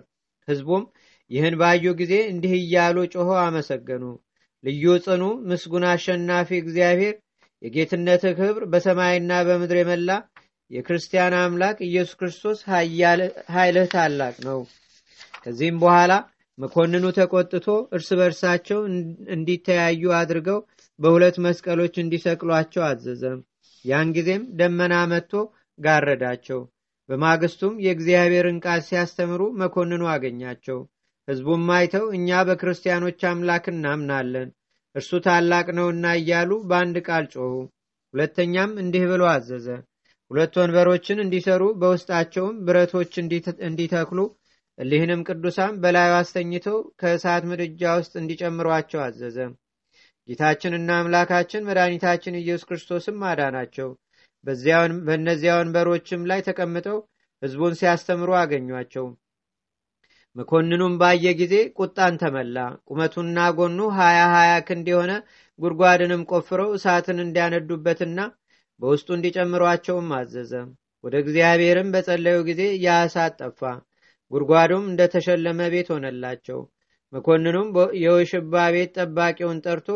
ሕዝቡም 0.48 0.82
ይህን 1.30 1.54
ባዩ 1.60 1.84
ጊዜ 2.00 2.14
እንዲህ 2.32 2.52
እያሉ 2.58 2.96
ጮሆ 3.14 3.28
አመሰገኑ። 3.44 4.04
ልዩ 4.64 4.84
ጽኑ 5.04 5.22
ምስጉን 5.50 5.84
አሸናፊ 5.92 6.50
እግዚአብሔር 6.58 7.14
የጌትነት 7.62 8.22
ክብር 8.38 8.62
በሰማይና 8.72 9.32
በምድር 9.48 9.78
የመላ 9.80 10.10
የክርስቲያን 10.72 11.34
አምላክ 11.40 11.78
ኢየሱስ 11.86 12.14
ክርስቶስ 12.20 12.58
ኃይልህ 13.54 13.86
ታላቅ 13.94 14.34
ነው። 14.46 14.60
ከዚህም 15.42 15.80
በኋላ 15.82 16.12
መኮንኑ 16.58 17.04
ተቆጥቶ 17.16 17.66
እርስ 17.96 18.08
በርሳቸው 18.18 18.80
እንዲተያዩ 19.34 20.12
አድርገው 20.18 20.58
በሁለት 20.98 21.36
መስቀሎች 21.46 21.94
እንዲሰቅሏቸው 22.02 22.82
አዘዘ። 22.88 23.22
ያን 23.84 24.08
ጊዜም 24.16 24.42
ደመና 24.58 24.94
መጥቶ 25.12 25.32
ጋረዳቸው። 25.78 26.60
በማግስቱም 27.08 27.74
የእግዚአብሔርን 27.84 28.58
ቃል 28.64 28.80
ሲያስተምሩ 28.88 29.42
መኮንኑ 29.60 30.02
አገኛቸው። 30.12 30.78
ሕዝቡም 31.28 31.64
አይተው 31.76 32.04
እኛ 32.16 32.38
በክርስቲያኖች 32.48 33.20
አምላክ 33.30 33.64
እናምናለን፣ 33.72 34.48
እርሱ 34.94 35.10
ታላቅ 35.26 35.66
ነውና 35.76 36.06
እያሉ 36.18 36.52
በአንድ 36.70 36.96
ቃል 37.08 37.26
ጮኹ። 37.34 37.52
ሁለተኛም 38.14 38.72
እንዲህ 38.82 39.04
ብሎ 39.12 39.22
አዘዘ። 39.32 39.66
ሁለት 40.32 40.54
ወንበሮችን 40.58 41.18
እንዲሰሩ 41.22 41.62
በውስጣቸውም 41.80 42.54
ብረቶች 42.66 43.12
እንዲተክሉ 43.66 44.20
እሊህንም 44.78 45.24
ቅዱሳን 45.28 45.74
በላዩ 45.82 46.12
አስተኝተው 46.18 46.78
ከእሳት 47.00 47.42
ምድጃ 47.50 47.90
ውስጥ 47.98 48.12
እንዲጨምሯቸው 48.20 49.00
አዘዘ። 49.04 49.36
ጌታችንና 50.28 50.90
አምላካችን 51.00 51.66
መድኃኒታችን 51.68 52.38
ኢየሱስ 52.40 52.66
ክርስቶስም 52.68 53.18
አዳናቸው። 53.30 53.88
በእነዚያ 55.06 55.52
ወንበሮችም 55.58 56.26
ላይ 56.30 56.40
ተቀምጠው 56.48 56.98
ሕዝቡን 57.42 57.76
ሲያስተምሩ 57.80 58.30
አገኟቸው። 58.40 59.06
መኮንኑም 60.36 60.94
ባየ 61.00 61.26
ጊዜ 61.40 61.54
ቁጣን 61.78 62.14
ተመላ። 62.22 62.56
ቁመቱና 62.88 63.38
ጎኑ 63.58 63.80
ሀያ 63.98 64.20
ሀያ 64.34 64.52
ክንድ 64.68 64.86
የሆነ 64.92 65.12
ጉድጓድንም 65.58 66.22
ቆፍረው 66.32 66.70
እሳትን 66.76 67.18
እንዲያነዱበትና 67.24 68.18
በውስጡ 68.80 69.08
እንዲጨምሯቸውም 69.16 70.08
አዘዘ። 70.18 70.52
ወደ 71.04 71.14
እግዚአብሔርም 71.22 71.88
በጸለዩ 71.94 72.38
ጊዜ 72.48 72.62
ያ 72.84 72.90
ጠፋ። 73.38 73.60
ጉድጓዱም 74.30 74.84
እንደተሸለመ 74.90 75.60
ቤት 75.72 75.88
ሆነላቸው። 75.94 76.60
መኮንኑም 77.12 77.68
የውሽባ 78.02 78.54
ቤት 78.74 78.92
ጠባቂውን 78.98 79.58
ጠርቶ 79.64 79.88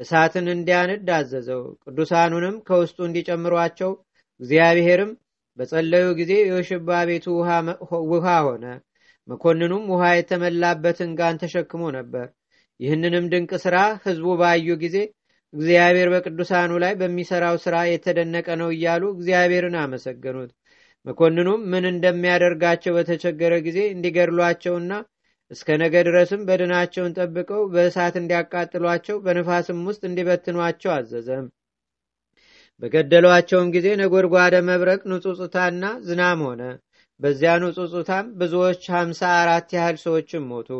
እሳትን 0.00 0.46
እንዲያንድ 0.52 1.08
አዘዘው። 1.16 1.62
ቅዱሳኑንም 1.84 2.56
ከውስጡ 2.68 2.98
እንዲጨምሯቸው 3.06 3.90
እግዚአብሔርም 4.40 5.10
በጸለዩ 5.58 6.06
ጊዜ 6.20 6.32
የውሽባ 6.42 6.90
ቤቱ 7.08 7.26
ውሃ 8.12 8.28
ሆነ። 8.46 8.64
መኮንኑም 9.28 9.84
ውሃ 9.92 10.04
የተመላበትን 10.14 11.10
ጋን 11.18 11.36
ተሸክሞ 11.42 11.82
ነበር። 11.98 12.26
ይህንንም 12.80 13.26
ድንቅ 13.32 13.52
ሥራ 13.64 13.76
ሕዝቡ 14.04 14.28
ባዩ 14.40 14.68
ጊዜ 14.82 14.96
እግዚአብሔር 15.54 16.08
በቅዱሳኑ 16.12 16.72
ላይ 16.82 16.92
በሚሠራው 17.00 17.56
ሥራ 17.64 17.76
የተደነቀ 17.86 18.48
ነው 18.60 18.68
እያሉ 18.74 19.02
እግዚአብሔርን 19.14 19.76
አመሰገኑት። 19.80 20.50
መኮንኑም 21.06 21.62
ምን 21.72 21.84
እንደሚያደርጋቸው 21.90 22.92
በተቸገረ 22.96 23.54
ጊዜ 23.66 23.78
እንዲገድሏቸውና 23.94 24.92
እስከ 25.50 25.68
ነገ 25.82 25.94
ድረስም 26.08 26.44
በድናቸውን 26.48 27.16
ጠብቀው 27.18 27.62
በእሳት 27.72 28.14
እንዲያቃጥሏቸው 28.20 29.16
በንፋስም 29.24 29.80
ውስጥ 29.88 30.02
እንዲበትኗቸው 30.08 30.92
አዘዘም። 30.94 31.46
በገደሏቸውም 32.82 33.68
ጊዜ 33.74 33.88
ነጎድጓደ 34.00 34.54
መብረቅ 34.68 35.00
ንጹጽታና 35.10 35.84
ዝናም 36.06 36.40
ሆነ። 36.46 36.62
በዚያ 37.20 37.50
ንጹጽታም 37.62 38.26
ብዙዎች 38.40 38.82
ሀምሳ 38.94 39.20
አራት 39.42 39.68
ያህል 39.76 39.98
ሰዎችም 40.04 40.48
ሞቱ። 40.50 40.70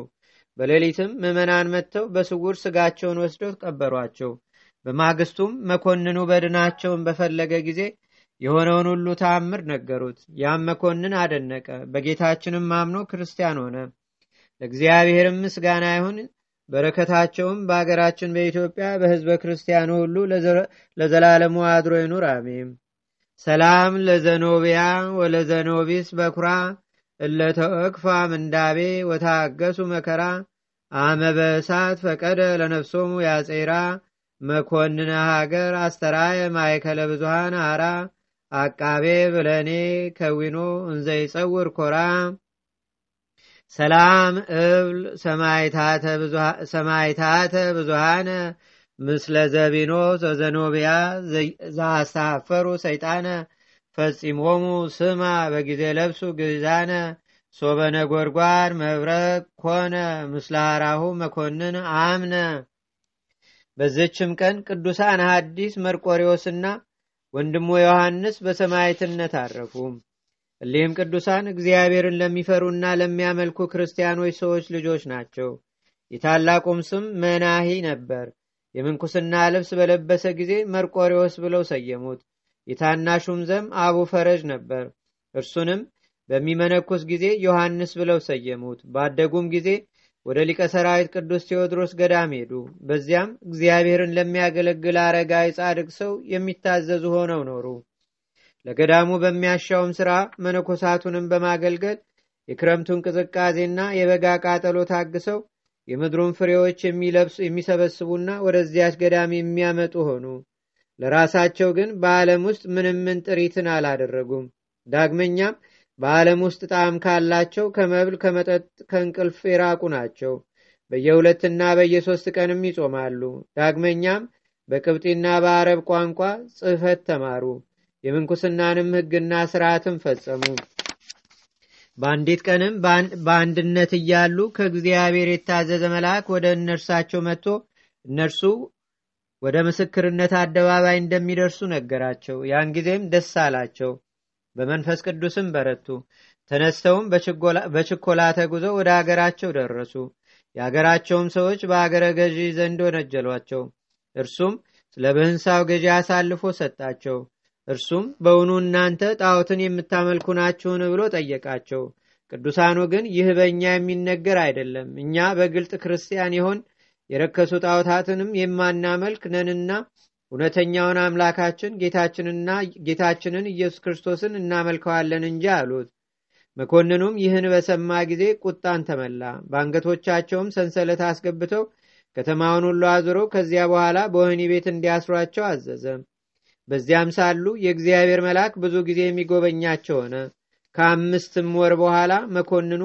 በሌሊትም 0.59 1.12
ምዕመናን 1.21 1.71
መጥተው 1.75 2.07
በስውር 2.14 2.57
ስጋቸውን 2.62 3.21
ወስደው 3.23 3.52
ቀበሯቸው። 3.62 4.33
በማግስቱም 4.87 5.53
መኮንኑ 5.71 6.19
በድናቸውን 6.31 7.03
በፈለገ 7.07 7.53
ጊዜ 7.67 7.81
የሆነውን 8.41 8.87
ሁሉ 8.93 9.07
ተአምር 9.21 9.61
ነገሩት። 9.71 10.21
ያም 10.41 10.62
መኮንን 10.69 11.12
አደነቀ። 11.21 11.67
በጌታችንም 11.93 12.67
አምኖ 12.79 12.99
ክርስቲያን 13.11 13.61
ሆነ። 13.62 13.77
ለእግዚአብሔርም 14.61 15.37
ምስጋና 15.45 15.87
ይሁን። 15.95 16.19
በረከታቸውም 16.69 17.59
በአገራችን 17.69 18.35
በኢትዮጵያ 18.37 18.87
በሕዝበ 19.01 19.31
ክርስቲያኑ 19.43 19.91
ሁሉ 20.03 20.17
ለዘላለሙ 20.97 21.57
አድሮ 21.71 21.95
ይኑር፣ 22.03 22.25
አሜን። 22.31 22.69
ሰላም 23.47 23.95
ለዘኖቢያ 24.07 24.81
ወለዘኖቢስ 25.19 26.09
በኩራ 26.19 26.49
እለተወክፋ 27.21 28.05
ምንዳቤ 28.33 28.79
ወታገሱ 29.11 29.79
መከራ 29.93 30.23
አመ 30.93 31.21
ፈቀደ 32.03 32.41
ለነፍሶሙ 32.61 33.12
ያጼራ 33.27 33.73
መኮንነ 34.43 35.11
ሀገር 35.29 35.73
አስተራየ 35.83 36.41
ማይከለ 36.57 37.01
ብዙሃን 37.11 37.55
አራ 37.65 37.83
አቃቤ 38.53 39.05
ብለኔ 39.35 39.71
ከዊኖ 40.17 40.57
እንዘይጸውር 40.93 41.69
ኮራ 41.77 41.97
ሰላም 43.79 44.35
እብል 44.63 44.99
ሰማይታተ 46.73 47.55
ብዙሃነ 47.77 48.31
ምስለ 48.99 49.37
ዘቢኖ 49.55 49.93
ዘዘኖቢያ 50.23 50.91
ዛሳፈሩ 51.79 52.67
ሰይጣነ 52.85 53.29
ፈጺሞሙ 53.99 54.65
ስማ 54.97 55.23
በጊዜ 55.53 55.83
ለብሱ 55.99 56.21
ግዛነ 56.39 56.93
ሶበነ 57.57 57.97
ጎድጓድ 58.13 58.71
መብረቅ 58.81 59.43
ኮነ 59.63 59.95
ምስለ 60.33 60.55
ሐራሁ 60.67 61.03
መኮንን 61.21 61.77
አምነ። 62.03 62.35
በዘችም 63.79 64.31
ቀን 64.41 64.57
ቅዱሳን 64.67 65.21
ሐዲስ 65.26 65.75
መርቆሪዎስና 65.85 66.64
ወንድሙ 67.35 67.69
ዮሐንስ 67.81 68.37
በሰማዕትነት 68.44 69.35
አረፉ። 69.40 69.75
እሊህም 70.61 70.92
ቅዱሳን 70.99 71.44
እግዚአብሔርን 71.53 72.18
ለሚፈሩና 72.20 72.85
ለሚያመልኩ 73.01 73.66
ክርስቲያኖች 73.73 74.35
ሰዎች 74.42 74.64
ልጆች 74.75 75.05
ናቸው። 75.12 75.51
የታላቁም 76.11 76.81
ስም 76.88 77.05
መናሂ 77.23 77.68
ነበር። 77.88 78.27
የምንኩስና 78.75 79.35
ልብስ 79.55 79.70
በለበሰ 79.79 80.25
ጊዜ 80.38 80.53
መርቆሪዎስ 80.75 81.35
ብለው 81.44 81.62
ሰየሙት። 81.70 82.20
የታናሹም 82.66 83.40
ዘም 83.49 83.66
አቡ 83.85 83.97
ፈረጅ 84.12 84.42
ነበር። 84.53 84.85
እርሱንም 85.35 85.81
በሚመነኩስ 86.29 87.03
ጊዜ 87.11 87.25
ዮሐንስ 87.44 87.92
ብለው 88.01 88.18
ሰየሙት። 88.29 88.81
ባደጉም 88.94 89.47
ጊዜ 89.55 89.68
ወደ 90.27 90.39
ሊቀ 90.49 90.61
ሰራዊት 90.73 91.09
ቅዱስ 91.15 91.43
ቴዎድሮስ 91.49 91.93
ገዳም 92.01 92.33
ሄዱ። 92.37 92.53
በዚያም 92.89 93.31
እግዚአብሔርን 93.47 94.13
ለሚያገለግል 94.17 94.97
አረጋዊ 95.05 95.47
ጻድቅ 95.57 95.89
ሰው 95.97 96.13
የሚታዘዙ 96.33 97.05
ሆነው 97.15 97.41
ኖሩ። 97.49 97.67
ለገዳሙ 98.67 99.11
በሚያሻውም 99.23 99.93
ሥራ 99.99 100.11
መነኮሳቱንም 100.45 101.27
በማገልገል 101.33 101.99
የክረምቱን 102.49 103.03
ቅዝቃዜና 103.07 103.81
የበጋ 103.99 104.27
ቃጠሎ 104.45 104.79
ታግሰው 104.91 105.41
የምድሩን 105.89 106.37
ፍሬዎች 106.39 106.81
የሚሰበስቡና 107.43 108.31
ወደዚያች 108.47 108.95
ገዳም 109.03 109.33
የሚያመጡ 109.37 109.95
ሆኑ። 110.09 110.27
ለራሳቸው 111.01 111.71
ግን 111.79 111.91
በዓለም 112.03 112.43
ውስጥ 112.49 112.65
ምንም 112.77 112.99
ምን 113.07 113.19
ጥሪትን 113.27 113.69
አላደረጉም። 113.75 114.47
ዳግመኛም 114.87 115.55
በዓለም 116.03 116.41
ውስጥ 116.47 116.62
ጣዕም 116.71 116.97
ካላቸው 117.05 117.67
ከመብል፣ 117.75 118.15
ከመጠጥ፣ 118.23 118.62
ከእንቅልፍ 118.91 119.38
የራቁ 119.51 119.83
ናቸው። 119.95 120.35
በየሁለትና 120.91 121.62
በየሶስት 121.79 122.27
ቀንም 122.37 122.62
ይጾማሉ። 122.69 123.21
ዳግመኛም 123.59 124.23
በቅብጢና 124.69 125.27
በአረብ 125.45 125.81
ቋንቋ 125.91 126.21
ጽሕፈት 126.57 127.01
ተማሩ። 127.09 127.45
የምንኩስናንም 128.05 128.88
ሕግና 128.99 129.33
ስርዓትን 129.51 129.97
ፈጸሙ። 130.05 130.43
በአንዲት 131.99 132.41
ቀንም 132.47 132.75
በአንድነት 133.27 133.91
እያሉ 133.99 134.38
ከእግዚአብሔር 134.57 135.29
የታዘዘ 135.33 135.83
መልአክ 135.95 136.27
ወደ 136.35 136.47
እነርሳቸው 136.57 137.21
መጥቶ 137.27 137.47
እነርሱ 138.05 138.41
ወደ 139.43 139.57
ምስክርነት 139.67 140.33
አደባባይ 140.41 140.97
እንደሚደርሱ 141.01 141.61
ነገራቸው። 141.75 142.38
ያን 142.51 142.73
ጊዜም 142.77 143.05
ደስ 143.12 143.31
አላቸው፣ 143.45 143.93
በመንፈስ 144.57 145.01
ቅዱስም 145.07 145.47
በረቱ። 145.55 145.87
ተነስተውም 146.51 147.05
በችኮላ 147.75 148.23
ተጉዘው 148.38 148.75
ወደ 148.79 148.91
አገራቸው 148.99 149.51
ደረሱ። 149.59 149.95
የአገራቸውም 150.57 151.29
ሰዎች 151.37 151.61
በአገረ 151.71 152.05
ገዢ 152.19 152.38
ዘንድ 152.57 152.81
ወነጀሏቸው። 152.87 153.62
እርሱም 154.17 154.55
ስለ 154.97 155.05
ብህንሳው 155.17 155.62
ገዢ 155.71 155.87
አሳልፎ 155.95 156.43
ሰጣቸው። 156.59 157.19
እርሱም 157.69 158.05
በውኑ 158.25 158.51
እናንተ 158.62 159.03
ጣዖትን 159.21 159.61
የምታመልኩ 159.62 160.27
ናችሁን 160.38 160.83
ብሎ 160.93 161.03
ጠየቃቸው። 161.15 161.83
ቅዱሳኑ 162.33 162.79
ግን 162.93 163.05
ይህ 163.15 163.27
በእኛ 163.38 163.62
የሚነገር 163.73 164.38
አይደለም፣ 164.45 164.88
እኛ 165.03 165.25
በግልጥ 165.38 165.73
ክርስቲያን 165.83 166.37
የሆን 166.38 166.59
የረከሱ 167.11 167.53
ጣዖታትንም 167.65 168.31
የማናመልክ 168.41 169.23
ነንና 169.35 169.71
እውነተኛውን 170.33 170.99
አምላካችን 171.01 171.73
ጌታችንና 171.81 172.51
ጌታችንን 172.87 173.47
ኢየሱስ 173.51 173.81
ክርስቶስን 173.85 174.38
እናመልከዋለን 174.38 175.25
እንጂ 175.29 175.45
አሉት። 175.57 175.88
መኮንኑም 176.57 177.14
ይህን 177.23 177.47
በሰማ 177.53 177.90
ጊዜ 178.11 178.23
ቁጣን 178.45 178.81
ተመላ። 178.88 179.23
በአንገቶቻቸውም 179.51 180.49
ሰንሰለት 180.57 181.03
አስገብተው 181.09 181.64
ከተማውን 182.16 182.64
ሁሉ 182.68 182.83
አዙረው 182.92 183.27
ከዚያ 183.35 183.62
በኋላ 183.71 183.99
በወህኒ 184.12 184.42
ቤት 184.51 184.66
እንዲያስሯቸው 184.73 185.45
አዘዘ። 185.51 185.85
በዚያም 186.68 187.12
ሳሉ 187.16 187.45
የእግዚአብሔር 187.62 188.21
መልአክ 188.27 188.55
ብዙ 188.64 188.75
ጊዜ 188.88 189.01
የሚጎበኛቸው 189.07 189.97
ሆነ። 190.03 190.16
ከአምስትም 190.75 191.49
ወር 191.59 191.75
በኋላ 191.81 192.12
መኮንኑ 192.37 192.83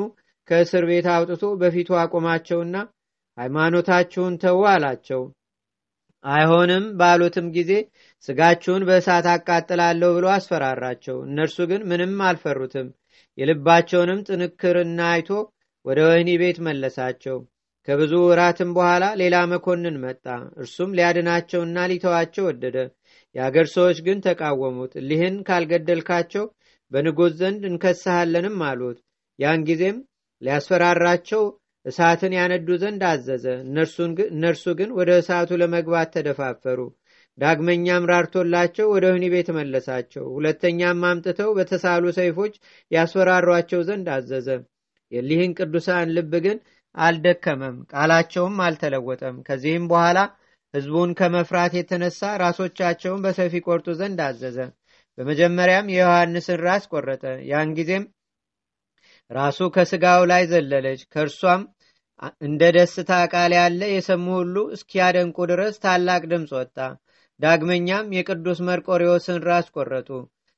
ከእስር 0.47 0.83
ቤት 0.89 1.07
አውጥቶ 1.13 1.45
በፊቱ 1.61 1.89
አቆማቸውና 2.01 2.75
ሃይማኖታችሁን 3.37 4.35
ተዉ 4.43 4.61
አላቸው። 4.71 5.21
አይሆንም 6.25 6.85
ባሉትም 6.99 7.47
ጊዜ 7.55 7.71
ስጋችሁን 8.25 8.85
በእሳት 8.87 9.25
አቃጥላለሁ 9.33 10.09
ብሎ 10.15 10.25
አስፈራራቸው። 10.33 11.17
እነርሱ 11.27 11.57
ግን 11.71 11.81
ምንም 11.89 12.15
አልፈሩትም። 12.27 12.87
የልባቸውንም 13.37 14.23
ጥንክርና 14.27 14.99
አይቶ 15.11 15.29
ወደ 15.85 15.99
ወህኒ 16.07 16.29
ቤት 16.41 16.57
መለሳቸው። 16.67 17.37
ከብዙ 17.87 18.13
ወራትም 18.23 18.69
በኋላ 18.77 19.05
ሌላ 19.19 19.35
መኮንን 19.51 19.97
መጣ። 20.01 20.25
እርሱም 20.61 20.95
ሊያድናቸውና 20.97 21.85
ሊተዋቸው 21.91 22.45
ወደደ። 22.49 22.77
የአገር 23.35 23.67
ሰዎች 23.75 23.97
ግን 24.05 24.17
ተቃወሙት። 24.25 24.93
እሊህን 25.01 25.35
ካልገደልካቸው 25.47 26.45
በንጉሥ 26.91 27.31
ዘንድ 27.39 27.63
እንከስሃለንም 27.69 28.57
አሉት። 28.67 28.99
ያን 29.39 29.63
ጊዜም 29.69 29.97
ሊያስፈራራቸው 30.41 31.43
እሳትን 31.87 32.33
ያነዱ 32.37 32.69
ዘንድ 32.81 33.01
አዘዘ። 33.09 33.45
እነርሱ 34.31 34.65
ግን 34.79 34.89
ወደ 34.97 35.09
እሳቱ 35.21 35.49
ለመግባት 35.61 36.09
ተደፋፈሩ። 36.15 36.79
ዳግመኛም 37.37 38.07
ራርቶላቸው 38.11 38.87
ወደ 38.93 39.05
ወህኒ 39.09 39.25
ቤት 39.33 39.49
መለሳቸው። 39.57 40.25
ሁለተኛም 40.35 41.03
አምጥተው 41.09 41.49
በተሳሉ 41.57 42.03
ሰይፎች 42.17 42.53
ያስፈራሯቸው 42.91 43.81
ዘንድ 43.89 44.07
አዘዘ። 44.15 44.47
የሊህን 45.11 45.51
ቅዱሳን 45.59 46.11
ልብ 46.15 46.33
ግን 46.45 46.57
አልደከመም፣ 46.95 47.77
ቃላቸውም 47.93 48.57
አልተለወጠም። 48.65 49.35
ከዚህም 49.47 49.85
በኋላ 49.91 50.19
ሕዝቡን 50.73 51.11
ከመፍራት 51.19 51.73
የተነሳ 51.77 52.21
ራሶቻቸውን 52.41 53.23
በሰፊ 53.25 53.53
ቆርጡ 53.67 53.87
ዘንድ 53.99 54.19
አዘዘ። 54.25 54.57
በመጀመሪያም 55.17 55.91
የዮሐንስን 55.93 56.59
ራስ 56.65 56.83
ቆረጠ። 56.91 57.23
ያን 57.51 57.69
ጊዜም 57.77 58.03
ራሱ 59.31 59.59
ከስጋው 59.75 60.21
ላይ 60.31 60.43
ዘለለች። 60.51 61.01
ከእርሷም 61.13 61.61
እንደ 62.41 62.61
ደስታ 62.75 63.11
ቃል 63.31 63.51
ያለ 63.57 63.81
የሰሙ 63.89 64.25
ሁሉ 64.37 64.55
እስኪያደንቁ 64.75 65.37
ድረስ 65.51 65.75
ታላቅ 65.83 66.21
ድምፅ 66.31 66.51
ወጣ። 66.57 66.77
ዳግመኛም 67.39 68.07
የቅዱስ 68.17 68.59
መርቆሪዎስን 68.67 69.39
ራስ 69.47 69.67
ቆረጡ። 69.75 70.09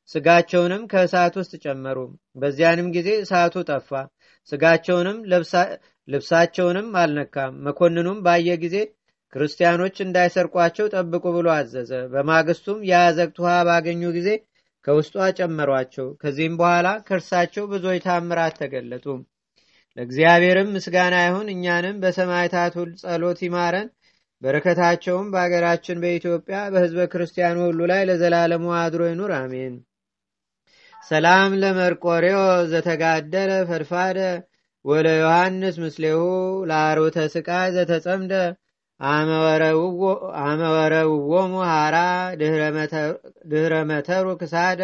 ስጋቸውንም 0.09 0.83
ከእሳት 0.91 1.33
ውስጥ 1.39 1.53
ጨመሩ። 1.65 1.97
በዚያንም 2.41 2.87
ጊዜ 2.95 3.09
እሳቱ 3.23 3.55
ጠፋ። 3.69 3.91
ስጋቸውንም 4.51 5.17
ልብሳቸውንም 6.07 6.87
አልነካም። 7.01 7.57
መኮንኑም 7.65 8.21
ባየ 8.25 8.55
ጊዜ 8.63 8.77
ክርስቲያኖች 9.33 9.95
እንዳይሰርቋቸው 10.05 10.85
ጠብቁ 10.93 11.23
ብሎ 11.35 11.47
አዘዘ። 11.55 11.91
በማግስቱም 12.13 12.79
የአዘቅት 12.89 13.37
ውሃ 13.43 13.55
ባገኙ 13.67 14.03
ጊዜ 14.17 14.29
ከውስጧ 14.87 15.15
ጨመሯቸው። 15.39 16.07
ከዚህም 16.21 16.55
በኋላ 16.59 16.87
ከእርሳቸው 17.07 17.65
ብዙዎች 17.71 18.01
ታምራት 18.07 18.55
ተገለጡ። 18.61 19.05
ለእግዚአብሔርም 19.99 20.69
ምስጋና 20.73 21.15
ይሁን። 21.23 21.47
እኛንም 21.53 21.95
በሰማዕታት 22.03 22.73
ሁሉ 22.79 22.91
ጸሎት 23.01 23.39
ይማረን። 23.45 23.87
በረከታቸውም 24.41 25.27
በአገራችን 25.33 25.97
በኢትዮጵያ 26.03 26.57
በሕዝበ 26.73 26.99
ክርስቲያኑ 27.13 27.57
ሁሉ 27.65 27.79
ላይ 27.91 28.01
ለዘላለሙ 28.09 28.65
አድሮ 28.77 29.01
ይኑር፣ 29.09 29.31
አሜን። 29.39 29.73
ሰላም 31.03 31.51
ለመርቆሬዎ 31.61 32.39
ዘተጋደለ 32.71 33.51
ፈድፋደ 33.69 34.19
ወለ 34.85 35.07
ዮሐንስ 35.19 35.75
ምስሌሁ 35.83 36.19
ለአሮተ 36.69 37.17
ስቃይ 37.33 37.67
ዘተጸምደ 37.75 38.33
አመወረውዎሙ 40.45 41.53
ሃራ 41.69 41.97
ድህረ 43.51 43.73
መተሩ 43.89 44.25
ክሳደ 44.41 44.81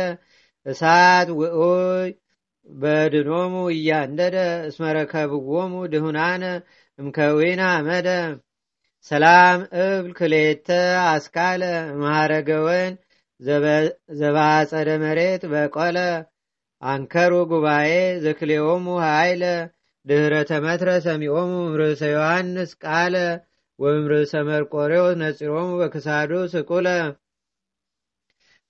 እሳት 0.65 1.28
ውኡይ 1.39 2.10
በድኖሙ 2.69 3.54
እያንደደ 3.73 4.38
እስመረከብዎሙ 4.69 5.73
ድሁናነ 5.93 6.43
እምከዊና 6.99 7.62
አመደ። 7.75 8.08
ሰላም 9.12 9.60
እብል 9.82 10.12
ክሌተ 10.19 10.67
አስካለ 11.08 11.63
ማረገወን 12.01 12.93
ዘባጸደ 14.19 14.89
መሬት 15.04 15.43
በቆለ። 15.51 15.97
አንከሩ 16.82 17.34
ጉባኤ 17.51 17.91
ዘክሌዎሙ 18.23 18.86
ሃይለ 19.06 19.43
ድህረ 20.06 20.34
ተመትረ 20.49 20.89
ሰሚኦሙ 21.06 21.51
ርእሰ 21.80 22.01
ዮሐንስ 22.13 22.71
ቃለ። 22.84 23.15
ወይም 23.80 24.04
ርእሰ 24.12 24.34
መርቆሬዎስ 24.49 25.15
ነፂሮሙ 25.21 25.69
በክሳዱ 25.80 26.32
ስቁለ 26.54 26.88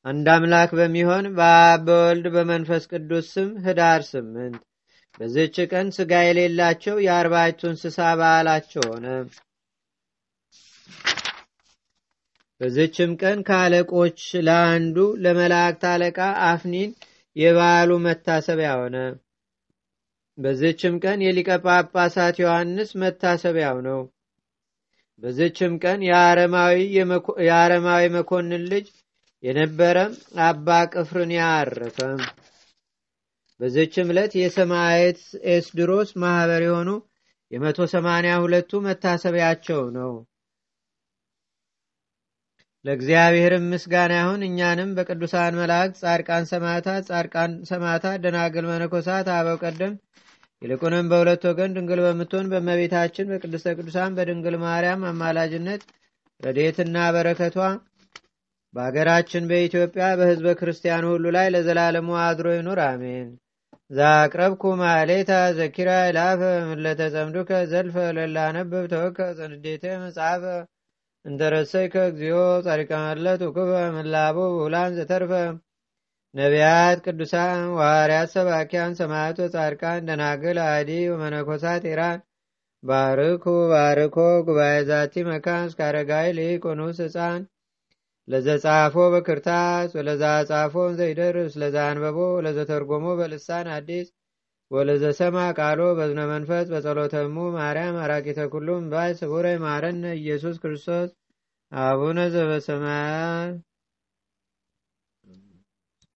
አንድ 0.06 0.28
አምላክ 0.34 0.72
በሚሆን 0.78 1.26
በአብ 1.38 1.84
በወልድ 1.88 2.26
በመንፈስ 2.34 2.84
ቅዱስ 2.92 3.28
ስም 3.34 3.50
ህዳር 3.64 4.02
ስምንት 4.10 4.62
በዝች 5.20 5.56
ቀን 5.72 5.88
ስጋ 5.96 6.14
የሌላቸው 6.26 6.96
የአርባዕቱ 7.06 7.62
እንስሳ 7.70 8.00
በዓላቸው 8.20 8.84
ሆነ። 8.90 9.06
በዝችም 12.62 13.12
ቀን 13.22 13.40
ከአለቆች 13.48 14.20
ለአንዱ 14.48 14.98
ለመላእክት 15.24 15.84
አለቃ 15.92 16.20
አፍኒን 16.50 16.92
የበዓሉ 17.36 17.92
መታሰቢያ 18.06 18.74
ሆነ። 18.82 18.98
በዝችም 20.38 20.96
ቀን 21.04 21.20
የሊቀ 21.26 21.50
ጳጳሳት 21.66 22.38
ዮሐንስ 22.44 22.92
መታሰቢያው 23.02 23.80
ነው። 23.88 24.00
በዝችም 25.22 25.74
ቀን 25.84 26.00
የአረማዊ 27.42 28.06
መኮንን 28.16 28.64
ልጅ 28.72 28.88
የነበረ 29.46 29.98
አባ 30.46 30.68
ቅፍርንያ 30.94 31.42
አረፈ። 31.58 31.98
በዝችም 33.60 34.08
ዕለት 34.14 34.32
የሰማዕት 34.38 35.20
ኤስድሮስ 35.52 36.10
ማኅበር 36.22 36.64
የሆኑ 36.66 36.90
የመቶ 37.52 37.80
ሰማንያ 37.94 38.32
ሁለቱ 38.44 38.72
መታሰቢያቸው 38.86 39.82
ነው። 39.98 40.14
ለእግዚአብሔርም 42.86 43.70
ምስጋና 43.72 44.14
ይሁን። 44.20 44.42
እኛንም 44.48 44.90
በቅዱሳን 44.98 45.54
መላእክት፣ 45.60 45.96
ጻድቃን 46.02 46.44
ሰማዕታት፣ 46.52 47.04
ጻድቃን 47.10 47.54
ሰማዕታት፣ 47.70 48.18
ደናግል 48.26 48.66
መነኮሳት፣ 48.72 49.30
አበው 49.36 49.58
ቀደም 49.64 49.94
ይልቁንም 50.62 51.10
በሁለት 51.12 51.44
ወገን 51.50 51.74
ድንግል 51.76 52.00
በምትሆን 52.06 52.50
በእመቤታችን 52.52 53.30
በቅድስተ 53.32 53.74
ቅዱሳን 53.78 54.16
በድንግል 54.18 54.56
ማርያም 54.64 55.02
አማላጅነት 55.10 55.82
ረድኤትና 56.42 56.98
በረከቷ 57.16 57.58
በአገራችን 58.76 59.44
በኢትዮጵያ 59.50 60.06
በሕዝበ 60.20 60.48
ክርስቲያኑ 60.60 61.04
ሁሉ 61.12 61.26
ላይ 61.36 61.48
ለዘላለሙ 61.54 62.08
አድሮ 62.24 62.48
ይኑር፣ 62.56 62.80
አሜን። 62.86 63.28
ዛቅረብኩ 63.92 64.64
ማሌታ 64.82 65.32
ዘኪራ 65.58 65.90
ይላፈ 66.08 66.42
ምለተጸምዱከ 66.70 67.52
ዘልፈ 67.72 67.96
ለላነብብ 68.18 68.86
ተወከ 68.94 69.20
ዘንዴተ 69.38 69.84
መጽሐፈ 70.04 70.44
እንተረሰይከ 71.26 71.96
እግዚኦ 72.10 72.38
ጻድቃመለት 72.66 73.42
ውክበ 73.48 73.72
ምላቡ 73.96 74.38
ውላን 74.60 74.92
ዘተርፈ 74.98 75.32
ነቢያት፣ 76.36 76.98
ቅዱሳን፣ 77.06 77.60
ዋርያት፣ 77.78 78.30
ሰባኪያን፣ 78.36 78.96
ሰማዕቶ፣ 79.00 79.40
ጻድቃን፣ 79.54 80.06
ደናግል፣ 80.10 80.58
አዲ 80.68 80.92
ወመነኮሳት 81.12 81.84
ኢራን 81.92 82.20
ባርኩ 82.84 83.44
ባርኮ 83.72 84.18
ጉባኤ 84.48 84.76
ዛቲ 84.90 85.24
መካን 85.30 85.64
እስከ 85.70 85.80
አረጋዊ 85.88 86.28
ሊቆኑስ 86.40 86.98
ህፃን 87.06 87.42
ለዘጻፎ 88.28 88.96
በክርታስ 89.14 89.90
ወለዛ 89.98 90.24
ጻፎን 90.50 90.94
ዘይደርስ 91.00 91.54
ለዛ 91.62 91.78
አንበቦ 91.90 92.18
ለዘተርጎሞ 92.46 93.06
በልሳን 93.20 93.68
አዲስ 93.76 94.08
ወለዘሰማ 94.72 95.38
ቃሎ 95.58 95.82
በዝነ 95.98 96.22
መንፈስ 96.32 96.66
በጸሎተሙ 96.72 97.36
ማርያም 97.58 97.98
አራቂተ 98.04 98.48
ኩሉም 98.54 98.84
ባይ 98.94 99.12
ስቡረ 99.20 99.48
ማረነ 99.66 100.06
ኢየሱስ 100.22 100.56
ክርስቶስ 100.64 101.10
አቡነ 101.72 102.20
ዘበሰማያት 102.34 103.54